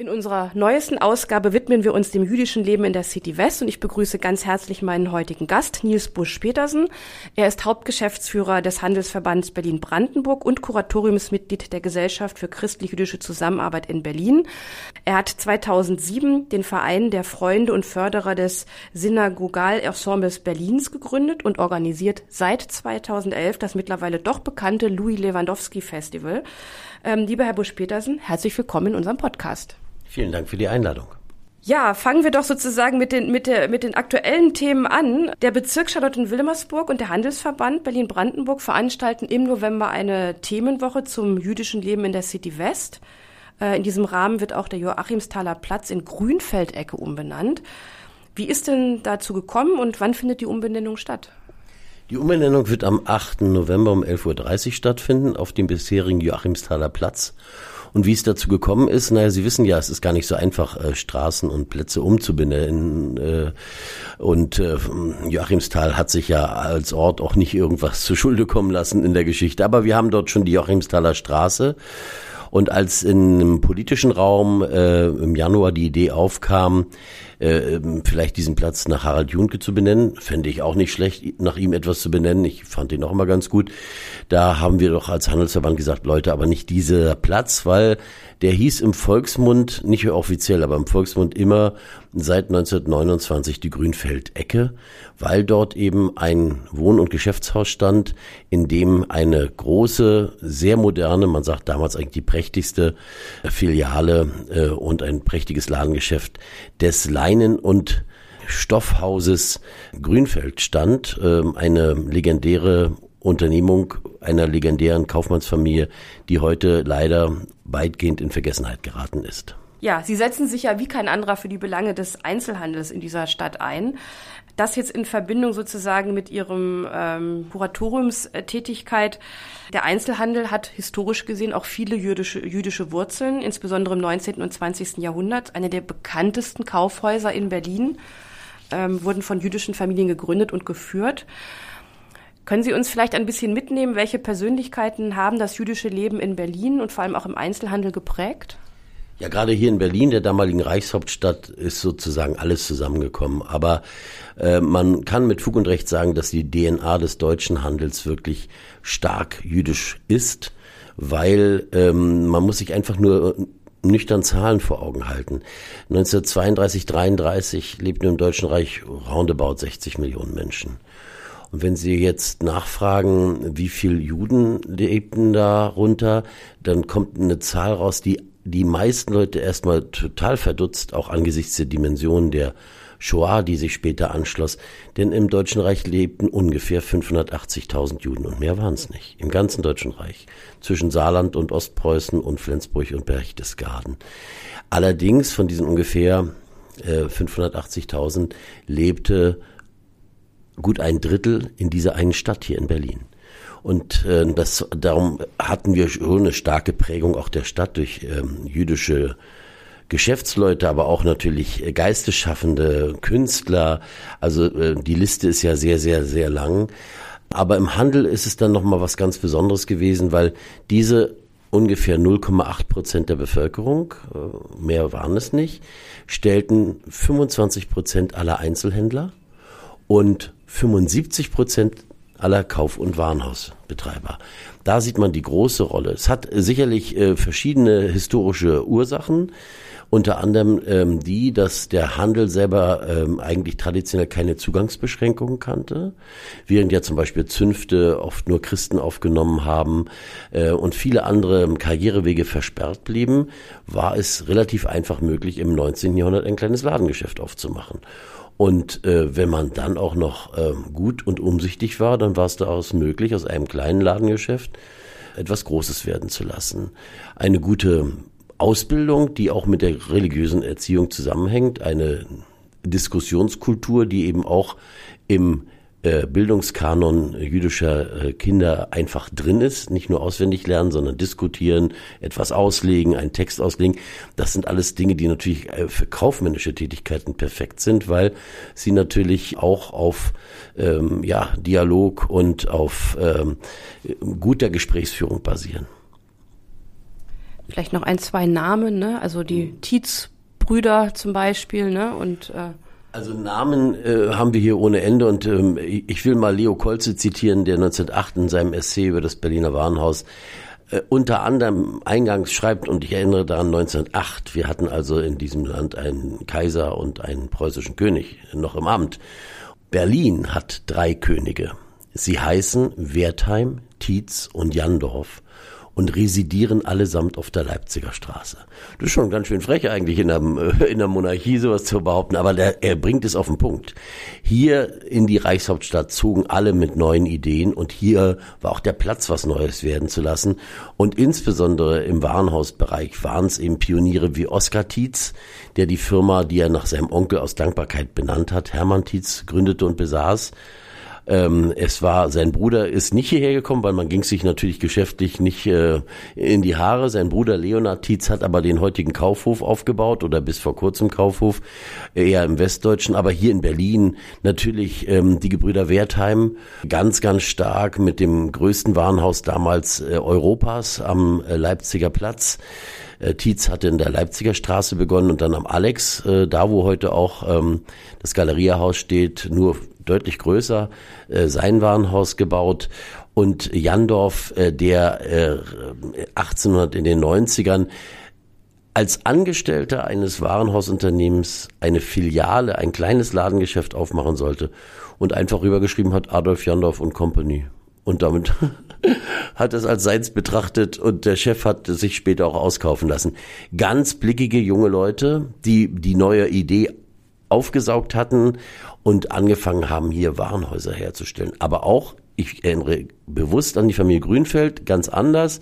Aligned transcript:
In 0.00 0.08
unserer 0.08 0.52
neuesten 0.54 0.98
Ausgabe 0.98 1.52
widmen 1.52 1.82
wir 1.82 1.92
uns 1.92 2.12
dem 2.12 2.22
jüdischen 2.22 2.62
Leben 2.62 2.84
in 2.84 2.92
der 2.92 3.02
City 3.02 3.36
West 3.36 3.62
und 3.62 3.66
ich 3.66 3.80
begrüße 3.80 4.20
ganz 4.20 4.46
herzlich 4.46 4.80
meinen 4.80 5.10
heutigen 5.10 5.48
Gast, 5.48 5.82
Nils 5.82 6.06
Busch-Petersen. 6.06 6.86
Er 7.34 7.48
ist 7.48 7.64
Hauptgeschäftsführer 7.64 8.62
des 8.62 8.80
Handelsverbands 8.80 9.50
Berlin-Brandenburg 9.50 10.44
und 10.44 10.62
Kuratoriumsmitglied 10.62 11.72
der 11.72 11.80
Gesellschaft 11.80 12.38
für 12.38 12.46
christlich-jüdische 12.46 13.18
Zusammenarbeit 13.18 13.86
in 13.86 14.04
Berlin. 14.04 14.46
Er 15.04 15.16
hat 15.16 15.30
2007 15.30 16.48
den 16.48 16.62
Verein 16.62 17.10
der 17.10 17.24
Freunde 17.24 17.72
und 17.72 17.84
Förderer 17.84 18.36
des 18.36 18.66
Synagogal-Ensembles 18.92 20.38
Berlins 20.38 20.92
gegründet 20.92 21.44
und 21.44 21.58
organisiert 21.58 22.22
seit 22.28 22.62
2011 22.62 23.58
das 23.58 23.74
mittlerweile 23.74 24.20
doch 24.20 24.38
bekannte 24.38 24.86
Louis 24.86 25.18
Lewandowski 25.18 25.80
Festival. 25.80 26.44
Ähm, 27.02 27.26
lieber 27.26 27.42
Herr 27.42 27.54
Busch-Petersen, 27.54 28.20
herzlich 28.20 28.56
willkommen 28.56 28.86
in 28.86 28.94
unserem 28.94 29.16
Podcast. 29.16 29.76
Vielen 30.08 30.32
Dank 30.32 30.48
für 30.48 30.56
die 30.56 30.68
Einladung. 30.68 31.06
Ja, 31.60 31.92
fangen 31.92 32.24
wir 32.24 32.30
doch 32.30 32.44
sozusagen 32.44 32.96
mit 32.96 33.12
den, 33.12 33.30
mit, 33.30 33.46
der, 33.46 33.68
mit 33.68 33.82
den 33.82 33.94
aktuellen 33.94 34.54
Themen 34.54 34.86
an. 34.86 35.32
Der 35.42 35.50
Bezirk 35.50 35.90
Charlottenwilmersburg 35.90 36.88
und 36.88 37.00
der 37.00 37.10
Handelsverband 37.10 37.84
Berlin-Brandenburg 37.84 38.62
veranstalten 38.62 39.26
im 39.26 39.44
November 39.44 39.88
eine 39.90 40.40
Themenwoche 40.40 41.04
zum 41.04 41.36
jüdischen 41.36 41.82
Leben 41.82 42.06
in 42.06 42.12
der 42.12 42.22
City 42.22 42.56
West. 42.56 43.00
Äh, 43.60 43.76
in 43.76 43.82
diesem 43.82 44.06
Rahmen 44.06 44.40
wird 44.40 44.54
auch 44.54 44.66
der 44.66 44.78
Joachimsthaler 44.78 45.56
Platz 45.56 45.90
in 45.90 46.06
Grünfeldecke 46.06 46.96
umbenannt. 46.96 47.62
Wie 48.34 48.48
ist 48.48 48.66
denn 48.68 49.02
dazu 49.02 49.34
gekommen 49.34 49.78
und 49.78 50.00
wann 50.00 50.14
findet 50.14 50.40
die 50.40 50.46
Umbenennung 50.46 50.96
statt? 50.96 51.30
Die 52.08 52.16
Umbenennung 52.16 52.68
wird 52.70 52.84
am 52.84 53.02
8. 53.04 53.42
November 53.42 53.92
um 53.92 54.02
11.30 54.02 54.66
Uhr 54.66 54.72
stattfinden 54.72 55.36
auf 55.36 55.52
dem 55.52 55.66
bisherigen 55.66 56.20
Joachimsthaler 56.20 56.88
Platz. 56.88 57.34
Und 57.92 58.06
wie 58.06 58.12
es 58.12 58.22
dazu 58.22 58.48
gekommen 58.48 58.88
ist, 58.88 59.10
naja, 59.10 59.30
Sie 59.30 59.44
wissen 59.44 59.64
ja, 59.64 59.78
es 59.78 59.90
ist 59.90 60.02
gar 60.02 60.12
nicht 60.12 60.26
so 60.26 60.34
einfach, 60.34 60.76
äh, 60.82 60.94
Straßen 60.94 61.48
und 61.48 61.70
Plätze 61.70 62.02
umzubenennen. 62.02 63.16
Äh, 63.16 63.52
und 64.18 64.58
äh, 64.58 64.76
Joachimsthal 65.28 65.96
hat 65.96 66.10
sich 66.10 66.28
ja 66.28 66.46
als 66.46 66.92
Ort 66.92 67.20
auch 67.20 67.34
nicht 67.36 67.54
irgendwas 67.54 68.00
zu 68.04 68.14
Schulde 68.14 68.46
kommen 68.46 68.70
lassen 68.70 69.04
in 69.04 69.14
der 69.14 69.24
Geschichte. 69.24 69.64
Aber 69.64 69.84
wir 69.84 69.96
haben 69.96 70.10
dort 70.10 70.30
schon 70.30 70.44
die 70.44 70.52
Joachimsthaler 70.52 71.14
Straße. 71.14 71.76
Und 72.50 72.70
als 72.72 73.02
in 73.02 73.34
einem 73.34 73.60
politischen 73.60 74.10
Raum 74.10 74.62
äh, 74.62 75.06
im 75.06 75.36
Januar 75.36 75.72
die 75.72 75.84
Idee 75.86 76.12
aufkam, 76.12 76.86
äh, 77.38 77.80
vielleicht 78.04 78.36
diesen 78.36 78.54
Platz 78.54 78.88
nach 78.88 79.04
Harald 79.04 79.30
Junke 79.30 79.58
zu 79.58 79.74
benennen. 79.74 80.16
Fände 80.16 80.48
ich 80.48 80.62
auch 80.62 80.74
nicht 80.74 80.92
schlecht, 80.92 81.40
nach 81.40 81.56
ihm 81.56 81.72
etwas 81.72 82.00
zu 82.00 82.10
benennen. 82.10 82.44
Ich 82.44 82.64
fand 82.64 82.92
ihn 82.92 83.04
auch 83.04 83.12
immer 83.12 83.26
ganz 83.26 83.48
gut. 83.48 83.70
Da 84.28 84.60
haben 84.60 84.80
wir 84.80 84.90
doch 84.90 85.08
als 85.08 85.28
Handelsverband 85.28 85.76
gesagt, 85.76 86.06
Leute, 86.06 86.32
aber 86.32 86.46
nicht 86.46 86.70
dieser 86.70 87.14
Platz, 87.14 87.64
weil 87.66 87.98
der 88.42 88.52
hieß 88.52 88.80
im 88.80 88.94
Volksmund, 88.94 89.82
nicht 89.84 90.08
offiziell, 90.08 90.62
aber 90.62 90.76
im 90.76 90.86
Volksmund 90.86 91.36
immer 91.36 91.74
seit 92.12 92.46
1929 92.46 93.60
die 93.60 93.70
Grünfeldecke, 93.70 94.74
weil 95.18 95.44
dort 95.44 95.76
eben 95.76 96.16
ein 96.16 96.60
Wohn- 96.70 97.00
und 97.00 97.10
Geschäftshaus 97.10 97.68
stand, 97.68 98.14
in 98.50 98.68
dem 98.68 99.10
eine 99.10 99.48
große, 99.48 100.36
sehr 100.40 100.76
moderne, 100.76 101.26
man 101.26 101.42
sagt 101.42 101.68
damals 101.68 101.96
eigentlich 101.96 102.10
die 102.10 102.20
prächtigste 102.20 102.94
Filiale 103.44 104.30
äh, 104.50 104.68
und 104.68 105.02
ein 105.02 105.22
prächtiges 105.22 105.68
Ladengeschäft 105.68 106.38
des 106.80 107.10
Leinen- 107.10 107.58
und 107.58 108.04
Stoffhauses 108.46 109.60
Grünfeld 110.00 110.60
stand, 110.60 111.20
äh, 111.22 111.42
eine 111.54 111.92
legendäre 111.92 112.92
Unternehmung 113.20 113.94
einer 114.20 114.46
legendären 114.46 115.06
Kaufmannsfamilie, 115.06 115.88
die 116.28 116.38
heute 116.38 116.82
leider 116.82 117.36
weitgehend 117.64 118.20
in 118.20 118.30
Vergessenheit 118.30 118.82
geraten 118.82 119.24
ist. 119.24 119.56
Ja, 119.80 120.02
Sie 120.04 120.16
setzen 120.16 120.48
sich 120.48 120.64
ja 120.64 120.78
wie 120.80 120.88
kein 120.88 121.08
anderer 121.08 121.36
für 121.36 121.48
die 121.48 121.58
Belange 121.58 121.94
des 121.94 122.24
Einzelhandels 122.24 122.90
in 122.90 123.00
dieser 123.00 123.28
Stadt 123.28 123.60
ein. 123.60 123.96
Das 124.56 124.74
jetzt 124.74 124.90
in 124.90 125.04
Verbindung 125.04 125.52
sozusagen 125.52 126.14
mit 126.14 126.30
Ihrem 126.30 126.84
ähm, 126.92 127.46
Kuratoriumstätigkeit. 127.52 129.20
Der 129.72 129.84
Einzelhandel 129.84 130.50
hat 130.50 130.66
historisch 130.66 131.26
gesehen 131.26 131.52
auch 131.52 131.64
viele 131.64 131.94
jüdische, 131.94 132.44
jüdische 132.44 132.90
Wurzeln, 132.90 133.40
insbesondere 133.40 133.94
im 133.94 134.00
19. 134.00 134.42
und 134.42 134.52
20. 134.52 134.98
Jahrhundert. 134.98 135.54
Eine 135.54 135.70
der 135.70 135.80
bekanntesten 135.80 136.64
Kaufhäuser 136.64 137.32
in 137.32 137.48
Berlin 137.48 137.98
ähm, 138.72 139.04
wurden 139.04 139.22
von 139.22 139.40
jüdischen 139.40 139.74
Familien 139.74 140.08
gegründet 140.08 140.52
und 140.52 140.66
geführt. 140.66 141.24
Können 142.48 142.62
Sie 142.62 142.72
uns 142.72 142.88
vielleicht 142.88 143.14
ein 143.14 143.26
bisschen 143.26 143.52
mitnehmen, 143.52 143.94
welche 143.94 144.18
Persönlichkeiten 144.18 145.16
haben 145.16 145.38
das 145.38 145.58
jüdische 145.58 145.88
Leben 145.88 146.18
in 146.18 146.34
Berlin 146.34 146.80
und 146.80 146.90
vor 146.90 147.04
allem 147.04 147.14
auch 147.14 147.26
im 147.26 147.36
Einzelhandel 147.36 147.92
geprägt? 147.92 148.56
Ja, 149.18 149.28
gerade 149.28 149.52
hier 149.52 149.68
in 149.68 149.76
Berlin, 149.76 150.08
der 150.08 150.22
damaligen 150.22 150.62
Reichshauptstadt, 150.62 151.50
ist 151.50 151.82
sozusagen 151.82 152.38
alles 152.38 152.66
zusammengekommen. 152.66 153.42
Aber 153.42 153.82
äh, 154.38 154.62
man 154.62 155.04
kann 155.04 155.26
mit 155.26 155.42
Fug 155.42 155.56
und 155.56 155.68
Recht 155.68 155.90
sagen, 155.90 156.14
dass 156.14 156.30
die 156.30 156.50
DNA 156.50 156.96
des 156.96 157.18
deutschen 157.18 157.62
Handels 157.62 158.06
wirklich 158.06 158.48
stark 158.80 159.44
jüdisch 159.44 160.00
ist, 160.08 160.52
weil 160.96 161.68
ähm, 161.72 162.28
man 162.28 162.44
muss 162.44 162.56
sich 162.56 162.72
einfach 162.72 162.98
nur 162.98 163.36
nüchtern 163.82 164.22
Zahlen 164.22 164.60
vor 164.60 164.80
Augen 164.80 165.06
halten. 165.06 165.42
1932, 165.90 166.86
33 166.86 167.82
lebten 167.82 168.06
im 168.06 168.16
Deutschen 168.16 168.48
Reich 168.48 168.84
roundabout 168.86 169.58
60 169.58 169.98
Millionen 169.98 170.32
Menschen. 170.32 170.78
Und 171.50 171.62
wenn 171.62 171.76
Sie 171.76 171.94
jetzt 171.94 172.42
nachfragen, 172.42 173.56
wie 173.56 173.68
viel 173.68 174.00
Juden 174.00 174.60
lebten 174.62 175.32
da 175.32 175.66
runter, 175.66 176.24
dann 176.62 176.86
kommt 176.86 177.18
eine 177.18 177.38
Zahl 177.38 177.72
raus, 177.72 178.00
die 178.00 178.20
die 178.44 178.64
meisten 178.64 179.12
Leute 179.12 179.40
erstmal 179.40 179.82
total 179.82 180.36
verdutzt, 180.36 180.94
auch 180.94 181.08
angesichts 181.10 181.56
der 181.56 181.66
Dimensionen 181.66 182.30
der 182.30 182.54
Shoah, 182.98 183.42
die 183.42 183.56
sich 183.56 183.74
später 183.74 184.12
anschloss. 184.12 184.58
Denn 184.96 185.12
im 185.12 185.28
Deutschen 185.28 185.60
Reich 185.60 185.86
lebten 185.86 186.28
ungefähr 186.28 186.82
580.000 186.82 188.00
Juden 188.00 188.26
und 188.26 188.40
mehr 188.40 188.58
waren 188.58 188.74
es 188.74 188.90
nicht. 188.90 189.16
Im 189.18 189.30
ganzen 189.30 189.62
Deutschen 189.62 189.92
Reich. 189.92 190.26
Zwischen 190.60 190.90
Saarland 190.90 191.36
und 191.36 191.52
Ostpreußen 191.52 192.20
und 192.20 192.40
Flensburg 192.40 192.90
und 192.92 193.06
Berchtesgaden. 193.06 193.96
Allerdings 194.70 195.32
von 195.32 195.46
diesen 195.46 195.66
ungefähr 195.66 196.28
äh, 196.84 197.04
580.000 197.04 198.32
lebte 198.66 199.40
gut 200.60 200.80
ein 200.80 201.00
Drittel 201.00 201.50
in 201.56 201.70
dieser 201.70 201.94
einen 201.94 202.12
Stadt 202.12 202.44
hier 202.44 202.58
in 202.58 202.66
Berlin. 202.66 203.00
Und 203.62 204.04
äh, 204.06 204.26
das, 204.32 204.66
darum 204.76 205.18
hatten 205.38 205.74
wir 205.74 205.88
schon 205.88 206.20
eine 206.20 206.32
starke 206.32 206.72
Prägung 206.72 207.16
auch 207.16 207.28
der 207.28 207.44
Stadt 207.44 207.76
durch 207.76 208.00
ähm, 208.04 208.46
jüdische 208.46 209.16
Geschäftsleute, 209.88 210.68
aber 210.68 210.86
auch 210.86 211.02
natürlich 211.02 211.74
Geisteschaffende, 211.74 212.94
Künstler. 213.00 213.80
Also 214.20 214.46
äh, 214.46 214.74
die 214.74 214.94
Liste 214.94 215.28
ist 215.28 215.42
ja 215.42 215.56
sehr, 215.56 215.78
sehr, 215.78 216.04
sehr 216.04 216.30
lang. 216.30 216.68
Aber 217.30 217.56
im 217.56 217.76
Handel 217.76 218.06
ist 218.06 218.26
es 218.26 218.36
dann 218.36 218.52
nochmal 218.52 218.80
was 218.80 218.96
ganz 218.96 219.18
Besonderes 219.18 219.66
gewesen, 219.66 220.12
weil 220.12 220.34
diese 220.70 221.16
ungefähr 221.50 221.98
0,8 221.98 222.68
Prozent 222.68 223.08
der 223.08 223.16
Bevölkerung, 223.16 223.94
äh, 224.14 224.62
mehr 224.62 224.92
waren 224.92 225.16
es 225.16 225.32
nicht, 225.32 225.62
stellten 226.06 226.80
25 226.88 227.70
Prozent 227.70 228.14
aller 228.14 228.38
Einzelhändler 228.38 229.12
und 229.86 230.32
75 230.48 231.30
Prozent 231.30 231.84
aller 232.18 232.42
Kauf- 232.42 232.78
und 232.78 232.96
Warenhausbetreiber. 232.96 234.18
Da 234.64 234.80
sieht 234.80 234.98
man 234.98 235.12
die 235.12 235.22
große 235.22 235.62
Rolle. 235.62 235.92
Es 235.92 236.08
hat 236.08 236.26
sicherlich 236.32 236.96
äh, 236.96 237.16
verschiedene 237.16 237.82
historische 237.82 238.66
Ursachen. 238.66 239.32
Unter 239.90 240.18
anderem 240.18 240.60
ähm, 240.66 241.00
die, 241.00 241.32
dass 241.32 241.68
der 241.68 241.96
Handel 241.96 242.28
selber 242.28 242.86
ähm, 242.86 243.20
eigentlich 243.20 243.56
traditionell 243.56 244.06
keine 244.06 244.36
Zugangsbeschränkungen 244.36 245.38
kannte, 245.38 245.94
während 246.46 246.72
ja 246.72 246.82
zum 246.82 246.96
Beispiel 246.96 247.24
Zünfte 247.24 248.02
oft 248.02 248.28
nur 248.28 248.42
Christen 248.42 248.78
aufgenommen 248.78 249.46
haben 249.46 249.86
äh, 250.30 250.50
und 250.50 250.74
viele 250.74 251.04
andere 251.04 251.54
Karrierewege 251.54 252.26
versperrt 252.26 252.84
blieben, 252.84 253.28
war 253.66 253.96
es 253.96 254.28
relativ 254.28 254.66
einfach 254.66 255.00
möglich, 255.00 255.38
im 255.38 255.54
19. 255.54 255.96
Jahrhundert 255.96 256.26
ein 256.26 256.36
kleines 256.36 256.62
Ladengeschäft 256.62 257.18
aufzumachen. 257.18 257.80
Und 258.38 258.84
äh, 258.86 259.16
wenn 259.16 259.28
man 259.28 259.52
dann 259.52 259.76
auch 259.76 259.96
noch 259.96 260.38
äh, 260.38 260.52
gut 260.72 261.06
und 261.06 261.18
umsichtig 261.18 261.80
war, 261.80 261.98
dann 261.98 262.16
war 262.16 262.24
es 262.24 262.36
daraus 262.36 262.72
möglich, 262.72 263.14
aus 263.14 263.26
einem 263.26 263.48
kleinen 263.48 263.80
Ladengeschäft 263.80 264.56
etwas 265.16 265.44
Großes 265.44 265.84
werden 265.84 266.08
zu 266.08 266.22
lassen. 266.22 266.70
Eine 267.16 267.40
gute 267.40 267.92
Ausbildung, 268.38 269.14
die 269.14 269.32
auch 269.32 269.46
mit 269.46 269.60
der 269.60 269.90
religiösen 269.90 270.44
Erziehung 270.44 270.92
zusammenhängt, 270.92 271.62
eine 271.62 272.06
Diskussionskultur, 272.64 273.86
die 273.86 274.06
eben 274.06 274.24
auch 274.24 274.56
im 275.08 275.48
Bildungskanon 275.82 277.14
jüdischer 277.20 278.06
äh, 278.06 278.12
Kinder 278.12 278.68
einfach 278.72 279.08
drin 279.10 279.40
ist, 279.40 279.70
nicht 279.70 279.88
nur 279.88 280.00
auswendig 280.00 280.44
lernen, 280.46 280.72
sondern 280.72 280.98
diskutieren, 280.98 281.72
etwas 282.00 282.32
auslegen, 282.32 282.96
einen 282.96 283.12
Text 283.12 283.40
auslegen. 283.40 283.78
Das 284.16 284.32
sind 284.32 284.48
alles 284.48 284.74
Dinge, 284.74 284.96
die 284.96 285.06
natürlich 285.06 285.48
äh, 285.50 285.68
für 285.68 285.86
kaufmännische 285.86 286.52
Tätigkeiten 286.52 287.14
perfekt 287.14 287.60
sind, 287.60 287.88
weil 287.88 288.12
sie 288.54 288.72
natürlich 288.72 289.38
auch 289.38 289.72
auf 289.72 290.12
ähm, 290.56 291.04
ja, 291.04 291.32
Dialog 291.38 292.10
und 292.10 292.48
auf 292.48 292.96
ähm, 293.00 293.36
guter 294.18 294.50
Gesprächsführung 294.50 295.22
basieren. 295.22 295.66
Vielleicht 297.48 297.72
noch 297.72 297.82
ein, 297.82 297.98
zwei 297.98 298.26
Namen, 298.26 298.80
ne? 298.80 299.00
Also 299.00 299.22
die 299.22 299.54
Tietz-Brüder 299.60 300.92
zum 300.94 301.12
Beispiel, 301.12 301.70
ne? 301.70 301.94
Und 301.94 302.30
äh 302.30 302.50
also 302.98 303.14
Namen 303.14 303.76
äh, 303.84 304.14
haben 304.14 304.34
wir 304.34 304.40
hier 304.40 304.58
ohne 304.58 304.80
Ende 304.80 305.06
und 305.06 305.24
ähm, 305.24 305.56
ich 305.56 306.04
will 306.04 306.16
mal 306.16 306.34
Leo 306.34 306.56
Kolze 306.56 306.96
zitieren, 306.96 307.44
der 307.44 307.54
1908 307.54 308.16
in 308.16 308.28
seinem 308.28 308.52
Essay 308.52 308.86
über 308.86 309.00
das 309.00 309.14
Berliner 309.14 309.52
Warenhaus 309.54 310.04
äh, 310.72 310.80
unter 310.88 311.22
anderem 311.22 311.80
eingangs 311.84 312.32
schreibt, 312.32 312.68
und 312.68 312.82
ich 312.82 312.92
erinnere 312.92 313.24
daran 313.24 313.46
1908, 313.54 314.34
wir 314.34 314.48
hatten 314.48 314.66
also 314.66 314.98
in 314.98 315.16
diesem 315.16 315.44
Land 315.44 315.78
einen 315.78 316.26
Kaiser 316.26 316.76
und 316.76 317.00
einen 317.00 317.28
preußischen 317.28 317.76
König 317.76 318.18
noch 318.32 318.56
im 318.56 318.66
Amt. 318.66 318.98
Berlin 319.70 320.34
hat 320.34 320.62
drei 320.66 320.94
Könige. 320.94 321.52
Sie 321.94 322.18
heißen 322.18 322.72
Wertheim, 322.76 323.60
Tietz 323.78 324.28
und 324.32 324.56
Jandorf 324.56 325.22
und 325.78 325.94
residieren 325.94 326.64
allesamt 326.64 327.18
auf 327.18 327.30
der 327.30 327.44
Leipziger 327.44 327.92
Straße. 327.92 328.36
Das 328.78 328.86
ist 328.86 328.90
schon 328.90 329.10
ganz 329.10 329.28
schön 329.28 329.40
frech 329.40 329.70
eigentlich 329.70 330.00
in 330.00 330.08
der, 330.08 330.20
äh, 330.20 330.64
in 330.72 330.78
der 330.78 330.88
Monarchie 330.88 331.38
sowas 331.38 331.62
zu 331.62 331.80
behaupten, 331.80 332.16
aber 332.16 332.34
der, 332.34 332.64
er 332.64 332.74
bringt 332.74 333.04
es 333.04 333.14
auf 333.14 333.28
den 333.28 333.38
Punkt. 333.38 333.76
Hier 334.20 334.84
in 334.84 335.06
die 335.06 335.18
Reichshauptstadt 335.18 335.92
zogen 335.92 336.26
alle 336.26 336.52
mit 336.52 336.74
neuen 336.74 337.06
Ideen 337.06 337.54
und 337.54 337.70
hier 337.70 338.18
war 338.40 338.50
auch 338.50 338.58
der 338.58 338.72
Platz, 338.72 339.08
was 339.08 339.24
Neues 339.24 339.62
werden 339.62 339.88
zu 339.88 340.00
lassen. 340.00 340.40
Und 340.76 340.96
insbesondere 340.96 341.84
im 341.84 342.02
Warenhausbereich 342.02 343.04
waren 343.04 343.26
es 343.26 343.38
eben 343.38 343.60
Pioniere 343.60 344.16
wie 344.16 344.26
Oskar 344.26 344.66
Tietz, 344.66 345.12
der 345.54 345.66
die 345.66 345.76
Firma, 345.76 346.24
die 346.24 346.40
er 346.40 346.48
nach 346.48 346.66
seinem 346.66 346.90
Onkel 346.90 347.20
aus 347.20 347.36
Dankbarkeit 347.36 347.94
benannt 347.94 348.32
hat, 348.32 348.52
Hermann 348.52 348.84
Tietz, 348.84 349.26
gründete 349.26 349.64
und 349.64 349.76
besaß. 349.76 350.32
Ähm, 351.08 351.54
es 351.56 351.80
war, 351.80 352.10
sein 352.10 352.32
Bruder 352.32 352.68
ist 352.68 352.92
nicht 352.92 353.08
hierher 353.08 353.32
gekommen, 353.32 353.62
weil 353.62 353.72
man 353.72 353.88
ging 353.88 354.02
sich 354.02 354.24
natürlich 354.24 354.60
geschäftlich 354.60 355.20
nicht 355.20 355.46
äh, 355.46 355.80
in 356.14 356.42
die 356.42 356.56
Haare. 356.56 356.90
Sein 356.90 357.08
Bruder 357.08 357.38
Leonard 357.38 357.82
Tietz 357.82 358.10
hat 358.10 358.22
aber 358.22 358.42
den 358.42 358.60
heutigen 358.60 358.92
Kaufhof 358.92 359.40
aufgebaut 359.40 360.04
oder 360.04 360.20
bis 360.20 360.38
vor 360.38 360.54
kurzem 360.54 360.90
Kaufhof, 360.90 361.40
eher 361.94 362.24
im 362.24 362.38
Westdeutschen, 362.38 362.94
aber 362.94 363.10
hier 363.10 363.30
in 363.30 363.40
Berlin 363.40 363.96
natürlich 364.22 364.86
ähm, 364.86 365.18
die 365.18 365.30
Gebrüder 365.30 365.70
Wertheim 365.70 366.36
ganz, 366.68 367.00
ganz 367.00 367.22
stark 367.22 367.78
mit 367.78 368.00
dem 368.00 368.30
größten 368.30 368.76
Warenhaus 368.76 369.22
damals 369.22 369.80
äh, 369.80 369.96
Europas 369.98 370.80
am 370.82 371.22
äh, 371.26 371.36
Leipziger 371.36 371.88
Platz. 371.88 372.36
Äh, 372.98 373.14
Tietz 373.14 373.48
hatte 373.48 373.68
in 373.68 373.78
der 373.78 373.88
Leipziger 373.88 374.34
Straße 374.34 374.76
begonnen 374.76 375.10
und 375.10 375.22
dann 375.22 375.34
am 375.34 375.46
Alex, 375.46 376.04
äh, 376.04 376.28
da 376.28 376.50
wo 376.50 376.64
heute 376.64 376.92
auch 376.92 377.26
ähm, 377.26 377.62
das 378.00 378.12
Galeriahaus 378.12 378.76
steht, 378.76 379.28
nur 379.32 379.56
deutlich 379.88 380.18
größer, 380.18 380.70
äh, 381.08 381.28
sein 381.28 381.60
Warenhaus 381.60 382.16
gebaut 382.16 382.68
und 383.14 383.52
Jandorf, 383.54 384.32
äh, 384.36 384.52
der 384.52 385.00
äh, 385.00 385.38
1800 386.14 386.74
in 386.74 386.84
den 386.84 387.02
90ern 387.02 387.66
als 388.74 389.04
Angestellter 389.04 389.88
eines 389.88 390.20
Warenhausunternehmens 390.20 391.48
eine 391.58 391.80
Filiale, 391.80 392.58
ein 392.58 392.70
kleines 392.70 393.12
Ladengeschäft 393.12 393.74
aufmachen 393.74 394.14
sollte 394.14 394.50
und 394.98 395.14
einfach 395.14 395.42
rübergeschrieben 395.42 395.92
hat 395.92 396.12
Adolf 396.12 396.46
Jandorf 396.46 396.78
und 396.78 396.94
Company. 396.94 397.46
Und 397.82 398.02
damit 398.02 398.32
hat 399.34 399.52
es 399.52 399.64
als 399.64 399.82
seins 399.82 400.10
betrachtet 400.10 400.78
und 400.78 401.06
der 401.06 401.16
Chef 401.16 401.44
hat 401.44 401.66
sich 401.66 401.96
später 401.96 402.26
auch 402.26 402.34
auskaufen 402.34 402.88
lassen. 402.88 403.16
Ganz 403.56 403.94
blickige 403.94 404.38
junge 404.38 404.68
Leute, 404.68 405.26
die 405.44 405.74
die 405.74 405.96
neue 405.96 406.28
Idee 406.28 406.70
aufgesaugt 407.30 407.94
hatten 407.94 408.38
und 408.82 409.12
angefangen 409.12 409.70
haben, 409.70 409.90
hier 409.90 410.18
Warenhäuser 410.18 410.72
herzustellen. 410.72 411.32
Aber 411.38 411.64
auch, 411.64 411.94
ich 412.16 412.44
erinnere 412.44 412.86
bewusst 413.06 413.58
an 413.58 413.68
die 413.68 413.74
Familie 413.74 414.00
Grünfeld, 414.00 414.66
ganz 414.66 414.88
anders. 414.88 415.40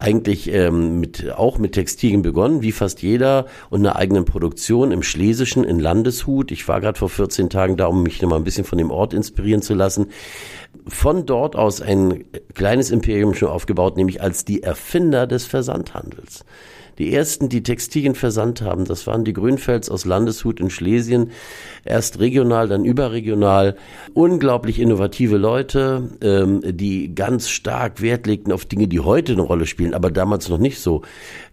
Eigentlich 0.00 0.52
ähm, 0.52 1.00
mit, 1.00 1.28
auch 1.32 1.58
mit 1.58 1.72
Textilien 1.72 2.22
begonnen, 2.22 2.62
wie 2.62 2.70
fast 2.70 3.02
jeder, 3.02 3.46
und 3.68 3.80
einer 3.80 3.96
eigenen 3.96 4.24
Produktion 4.24 4.92
im 4.92 5.02
Schlesischen, 5.02 5.64
in 5.64 5.80
Landeshut. 5.80 6.52
Ich 6.52 6.68
war 6.68 6.80
gerade 6.80 6.98
vor 6.98 7.08
14 7.08 7.50
Tagen 7.50 7.76
da, 7.76 7.86
um 7.86 8.04
mich 8.04 8.22
noch 8.22 8.30
mal 8.30 8.36
ein 8.36 8.44
bisschen 8.44 8.64
von 8.64 8.78
dem 8.78 8.92
Ort 8.92 9.12
inspirieren 9.12 9.60
zu 9.60 9.74
lassen. 9.74 10.06
Von 10.86 11.26
dort 11.26 11.56
aus 11.56 11.82
ein 11.82 12.24
kleines 12.54 12.90
Imperium 12.92 13.34
schon 13.34 13.48
aufgebaut, 13.48 13.96
nämlich 13.96 14.22
als 14.22 14.44
die 14.44 14.62
Erfinder 14.62 15.26
des 15.26 15.46
Versandhandels. 15.46 16.44
Die 16.98 17.14
ersten, 17.14 17.48
die 17.48 17.62
Textilien 17.62 18.14
versandt 18.14 18.60
haben, 18.62 18.84
das 18.84 19.06
waren 19.06 19.24
die 19.24 19.32
Grünfels 19.32 19.88
aus 19.88 20.04
Landeshut 20.04 20.60
in 20.60 20.68
Schlesien. 20.68 21.30
Erst 21.84 22.18
regional, 22.18 22.68
dann 22.68 22.84
überregional. 22.84 23.76
Unglaublich 24.14 24.80
innovative 24.80 25.36
Leute, 25.36 26.10
ähm, 26.20 26.60
die 26.64 27.14
ganz 27.14 27.48
stark 27.48 28.02
Wert 28.02 28.26
legten 28.26 28.52
auf 28.52 28.64
Dinge, 28.64 28.88
die 28.88 29.00
heute 29.00 29.32
eine 29.32 29.42
Rolle 29.42 29.66
spielen, 29.66 29.94
aber 29.94 30.10
damals 30.10 30.48
noch 30.48 30.58
nicht 30.58 30.80
so. 30.80 31.02